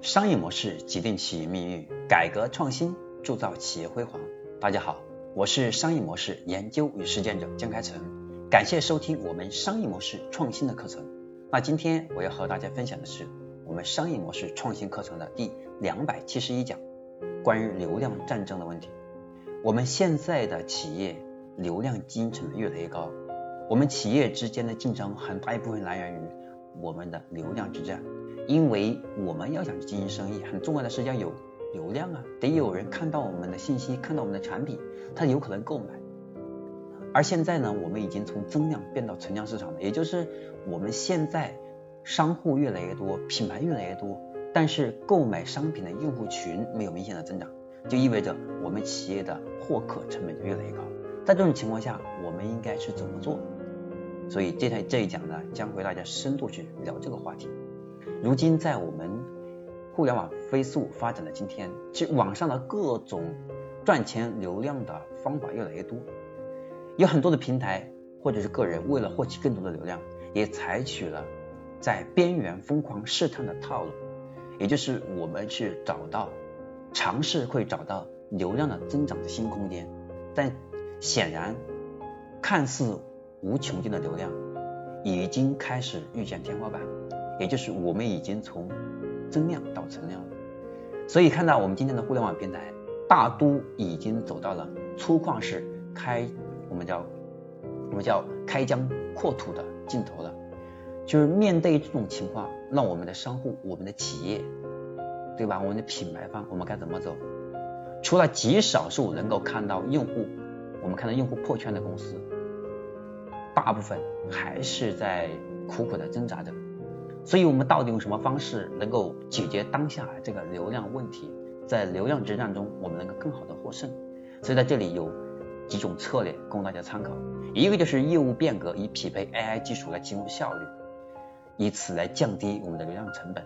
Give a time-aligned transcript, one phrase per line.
[0.00, 4.20] 商业模式决定企业命运，改革创新铸造企业辉煌。
[4.60, 5.02] 大家好，
[5.34, 8.00] 我是商业模式研究与实践者江开成，
[8.50, 11.04] 感谢收听我们商业模式创新的课程。
[11.50, 13.26] 那今天我要和大家分享的是
[13.64, 16.78] 我们商业模式创新课程的第两百七十一讲，
[17.42, 18.88] 关于流量战争的问题。
[19.62, 21.16] 我们现在的企业
[21.56, 23.10] 流量经营成本越来越高，
[23.70, 26.28] 我们企业之间的竞争很大一部分来源于
[26.78, 28.02] 我们的流量之战。
[28.46, 31.32] 因为我们要想去经营生意，很重要的是要有
[31.72, 34.78] 流量啊，得有人看到我们的信息，看到我们的产品，
[35.14, 35.86] 他有可能购买。
[37.12, 40.26] 而现在呢，我们已经从增量变到存量市场了，也就是
[40.66, 41.56] 我们现在
[42.02, 44.20] 商户越来越多，品牌越来越多，
[44.52, 47.48] 但是购买商品的用户群没有明显的增长，
[47.88, 50.82] 就意味着我们企业的获客成本就越来越高。
[51.24, 53.38] 在这种情况下，我们应该是怎么做？
[54.28, 57.48] 所以这台这一讲呢，将会大家深度去聊这个话题。
[58.22, 59.10] 如今，在我们
[59.94, 63.34] 互联网飞速发展的今天，其实网上的各种
[63.84, 65.98] 赚钱流量的方法越来越多，
[66.96, 67.90] 有很多的平台
[68.22, 70.00] 或者是个人，为了获取更多的流量，
[70.32, 71.24] 也采取了
[71.80, 73.90] 在边缘疯狂试探的套路，
[74.58, 76.30] 也就是我们去找到
[76.92, 79.88] 尝试会找到流量的增长的新空间，
[80.34, 80.52] 但
[81.00, 81.54] 显然
[82.42, 82.98] 看似
[83.42, 84.30] 无穷尽的流量，
[85.04, 86.80] 已经开始遇见天花板。
[87.38, 88.68] 也就是我们已经从
[89.30, 90.28] 增量到存量了，
[91.08, 92.72] 所以看到我们今天的互联网平台
[93.08, 96.28] 大都已经走到了粗犷式开，
[96.68, 97.04] 我们叫
[97.90, 100.34] 我们叫开疆扩土的尽头了。
[101.06, 104.42] 就是面对这种情况，那我们的商户、我们的企业，
[105.36, 105.60] 对吧？
[105.60, 107.14] 我们的品牌方，我们该怎么走？
[108.02, 110.26] 除了极少数能够看到用户，
[110.82, 112.16] 我们看到用户破圈的公司，
[113.54, 113.98] 大部分
[114.30, 115.28] 还是在
[115.68, 116.50] 苦苦的挣扎着。
[117.24, 121.30] 所以，我们到底用什么方式能够解决当下这个流量问题？
[121.66, 123.90] 在流量之战中，我们能够更好的获胜。
[124.42, 125.10] 所以，在这里有
[125.66, 127.10] 几种策略供大家参考。
[127.54, 130.66] 一个就是业务变革，以匹配 AI 技术来提供效率，
[131.56, 133.42] 以此来降低我们的流量成本。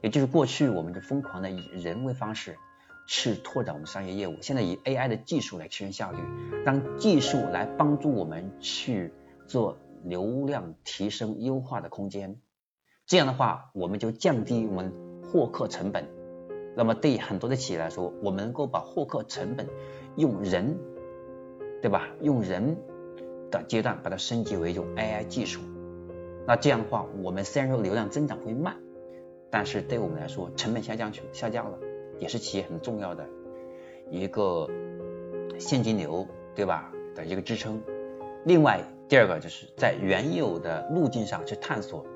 [0.00, 2.56] 也就是过去我们就疯狂的以人为方式
[3.06, 6.18] 去拓展我们商业业务，现在以 AI 的技术来提升效率，
[6.64, 9.12] 让技术来帮助我们去
[9.46, 12.38] 做流量提升优化的空间。
[13.10, 16.06] 这样的话，我们就降低我们获客成本。
[16.76, 19.66] 那么对很多的企业来说，我们能够把获客成本
[20.14, 20.78] 用人，
[21.82, 22.06] 对吧？
[22.20, 22.76] 用人
[23.50, 25.60] 的阶段把它升级为一种 AI 技术。
[26.46, 28.76] 那这样的话，我们虽然说流量增长会慢，
[29.50, 31.80] 但是对我们来说成本下降去下降了，
[32.20, 33.26] 也是企业很重要的
[34.08, 34.68] 一个
[35.58, 36.92] 现金流，对吧？
[37.16, 37.82] 的一个支撑。
[38.44, 42.06] 另外，第二个就是在原有的路径上去探索。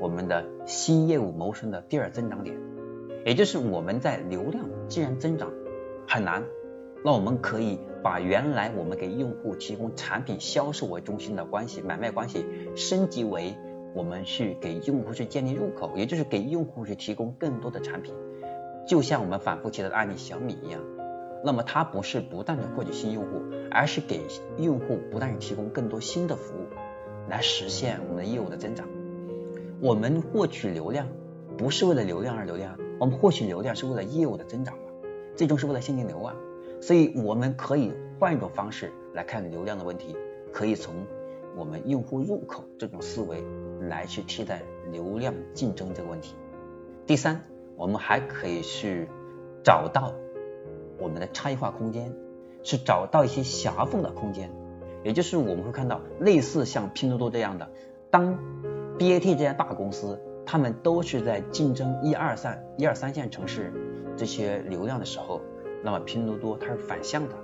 [0.00, 2.56] 我们的新业务谋生的第二增长点，
[3.24, 5.52] 也就是我们在流量既然增长
[6.06, 6.44] 很难，
[7.04, 12.44] 那我们可以把原来我们给用户提供产品销售为中心的关系买卖关系
[12.76, 13.56] 升级为
[13.94, 18.14] 我们去给用户去建立入口，也就是给用户去提供更多的产品，
[18.86, 20.82] 就像我们反复提到的案例小米一样，
[21.42, 24.20] 那么它不是不断的获取新用户，而是给
[24.58, 26.66] 用户不断提供更多新的服务，
[27.30, 28.86] 来实现我们的业务的增长。
[29.80, 31.08] 我们获取流量
[31.58, 34.84] 不是为了流量而流量，我们获取流量是为了业务的增长嘛，
[35.34, 36.34] 最终是为了现金流啊。
[36.80, 40.16] 所以我们可以换一种方式来看流量的问题，
[40.52, 40.94] 可以从
[41.56, 43.42] 我们用户入口这种思维
[43.80, 46.34] 来去替代流量竞争这个问题。
[47.06, 47.44] 第三，
[47.76, 49.08] 我们还可以去
[49.62, 50.12] 找到
[50.98, 52.14] 我们的差异化空间，
[52.62, 54.50] 是找到一些狭缝的空间，
[55.04, 57.70] 也就是我们会看到类似像拼多多这样的，
[58.10, 58.38] 当
[58.98, 63.72] BAT 这家大公司，他们都是在竞争一二三一二三线城市
[64.16, 65.42] 这些流量的时候，
[65.84, 67.34] 那么拼多多它是反向的，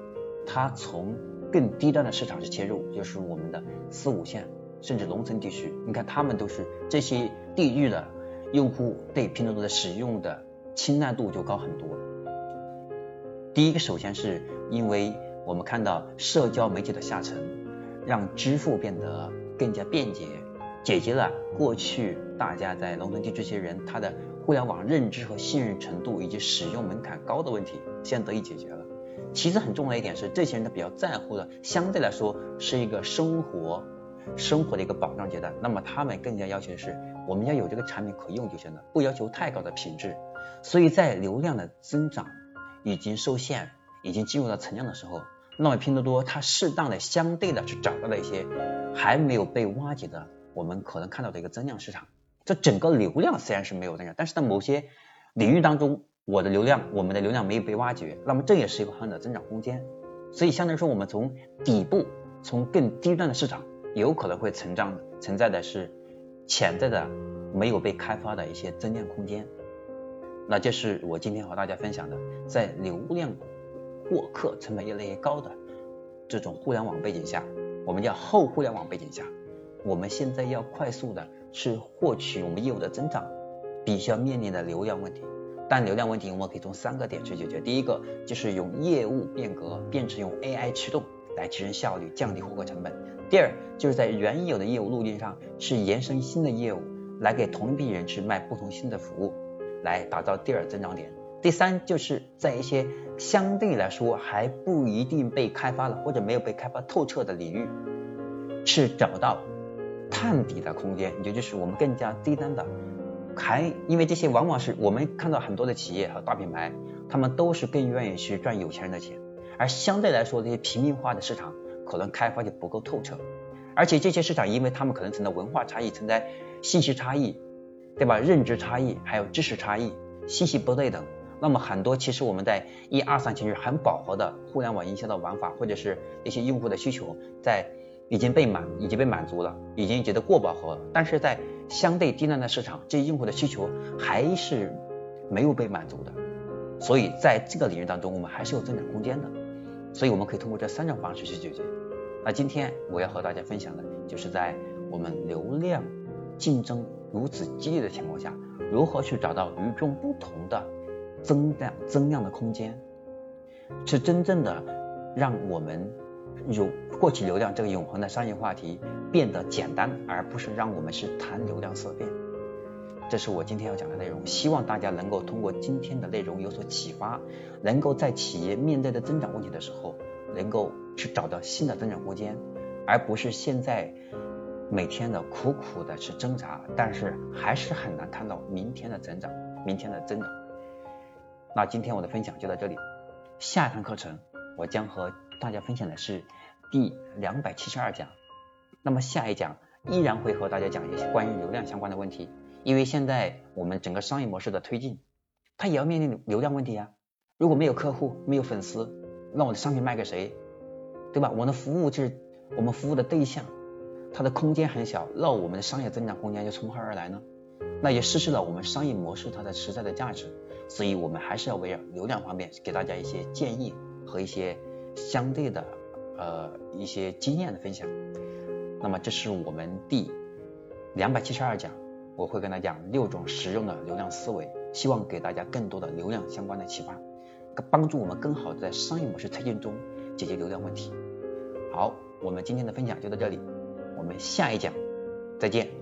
[0.46, 1.14] 它从
[1.52, 4.48] 更低端的市场去切入，就是我们的四五线
[4.80, 5.74] 甚至农村地区。
[5.86, 8.08] 你看他们都是这些地域的
[8.52, 10.43] 用户对拼多多的使用的
[10.75, 11.87] 青睐度就高很多。
[13.52, 15.12] 第一个，首先是因为
[15.44, 17.37] 我们看到社交媒体的下沉，
[18.06, 20.25] 让支付变得更加便捷。
[20.82, 24.12] 解决了过去大家在农村地区这些人他的
[24.44, 28.84] 互联网认知和信任程度以及使用门槛高的问题，现在得以解决了。
[29.32, 33.84] 其次很重要的一点是，这些人他比较在乎的，相对来说是一个生活
[34.37, 35.55] 生活的一个保障阶段。
[35.62, 36.96] 那么他们更加要求的是，
[37.29, 40.17] 我们要有这个产品可用就行了，不要求太高的品质。
[40.62, 42.26] 所以在流量的增长
[42.82, 43.70] 已经受限，
[44.02, 45.20] 已经进入到存量的时候，
[45.56, 48.44] 那么拼多多它适当的相对的去找到了一些
[48.94, 50.26] 还没有被挖掘的。
[50.54, 52.06] 我们可能看到的一个增量市场，
[52.44, 54.84] 这整个流量虽然是没有增长，但是在某些
[55.34, 59.84] 领域当中，我的流量，我们的流量没有被挖掘，那么这也是一个很大的增长空间。
[60.32, 61.34] 所以相当于说，我们从
[61.64, 62.06] 底部，
[62.43, 63.62] 从更低端的市场，
[63.94, 65.90] 有可能会成长，存在的是
[66.46, 67.06] 潜在的
[67.55, 69.46] 没有被开发的一些增量空间。
[70.48, 72.16] 那这是我今天和大家分享的，
[72.46, 73.31] 在流量
[74.08, 75.50] 获客成本越来越高的
[76.28, 77.44] 这种互联网背景下，
[77.87, 79.25] 我们叫后互联网背景下，
[79.84, 83.25] 我们现在要快速的去获取我们业务的增长，
[83.84, 85.23] 必须要面临的流量问题。
[85.69, 91.02] 但流量问题我们可以从三个点去解决，第一个就是用业务变革，变成用 AI 驱动
[91.37, 92.93] 来提升效率，降低获客成本；
[93.31, 96.81] 第二就是在原有的业务路径上是延伸新的业务，
[97.20, 99.32] 来给同一批人去卖不同新的服务。
[99.82, 101.12] 来打造第二增长点。
[101.40, 102.87] 第三，就是在一些
[103.19, 107.69] 相对来说还不一定被开发了或者没有被开发透彻的领域，
[108.64, 109.38] 去找到
[110.12, 112.64] 探底的空间，也就是我们更加低端的，
[113.35, 116.70] 还因为这些往往是我们看到很多的企业和大品牌，
[117.09, 119.19] 他们都是更愿意去赚有钱人的钱，
[119.59, 121.55] 而相对来说这些平民化的市场
[121.87, 123.17] 可能开发就不够透彻，
[123.75, 126.29] 而且这些市场因为他们可能存在文化差异，存在
[126.61, 127.41] 信息差异。
[127.94, 128.19] 对吧？
[128.19, 129.93] 认知差异，还有知识差异，
[130.26, 131.05] 信息不对等。
[131.41, 137.67] 那么很多其实我们在一二三其实很饱和的互联网营销的玩法，或者是一些用户的需求，在
[138.08, 140.81] 已经被满，已经被满足了，已经觉得过饱和了。
[140.93, 141.38] 但是在
[141.69, 143.69] 相对低端的市场，这些用户的需求
[143.99, 144.72] 还是
[145.31, 146.12] 没有被满足的。
[146.81, 149.28] 所以在这个领域当中，我们还是有增长空间的。
[149.93, 151.62] 所以我们可以通过这三种方式去解决。
[152.25, 154.55] 那今天我要和大家分享的就是在
[154.90, 155.82] 我们流量
[156.38, 156.84] 竞争。
[157.12, 158.34] 如此激烈的情况下，
[158.70, 160.66] 如何去找到与众不同的
[161.22, 162.81] 增量增量的空间，
[163.84, 164.62] 是真正的
[165.14, 165.93] 让我们
[166.49, 166.69] 有
[167.00, 168.81] 获取流量这个永恒的商业话题
[169.11, 172.08] 变得简单，而不是让我们是谈流量色变。
[173.08, 177.20] 这是我今天要讲的内容，希望大家能够通过今天的内容有所启发，
[177.61, 179.94] 能够在企业面对的增长问题的时候，
[180.34, 182.37] 能够去找到新的增长空间，
[182.87, 183.93] 而不是现在。
[184.75, 189.31] 每天的苦苦的去挣扎，但是还是很难看到明天的增长，
[189.67, 190.26] 明天的增长。
[191.55, 192.75] 那今天我的分享就到这里，
[193.38, 194.19] 下一堂课程
[194.56, 195.12] 我将和
[195.43, 196.23] 大家分享的是
[196.71, 198.06] 第两百七十二讲。
[198.81, 199.56] 那么下一讲
[199.91, 202.29] 依然会和大家讲一些关于流量相关的问题，
[202.62, 205.00] 因为现在我们整个商业模式的推进，
[205.59, 206.91] 它也要面临流量问题呀。
[207.39, 208.89] 如果没有客户，没有粉丝，
[209.35, 210.33] 那我的商品卖给谁？
[211.12, 211.33] 对吧？
[211.37, 212.17] 我的服务就是
[212.56, 213.44] 我们服务的对象。
[214.15, 217.21] 它的空间很小，那我们的商业增长空间又从何而来呢？
[217.83, 220.33] 那也失去了我们商业模式它的实在的价值。
[220.69, 223.75] 所以我们还是要围绕流量方面给大家一些建议
[224.06, 224.56] 和一些
[224.97, 225.65] 相对的
[226.17, 227.89] 呃一些经验的分享。
[228.81, 230.11] 那么这是我们第
[230.94, 231.73] 两百七十二讲，
[232.17, 236.99] 我会跟大家讲六种实用的流量思维，希望给大家更多的流量相关的启发，
[237.71, 239.75] 帮助我们更好的在商业模式推进中
[240.17, 240.93] 解决流量问题。
[241.73, 243.39] 好，我们今天的分享就到这里。
[243.97, 244.73] 我们下一讲
[245.39, 245.81] 再见。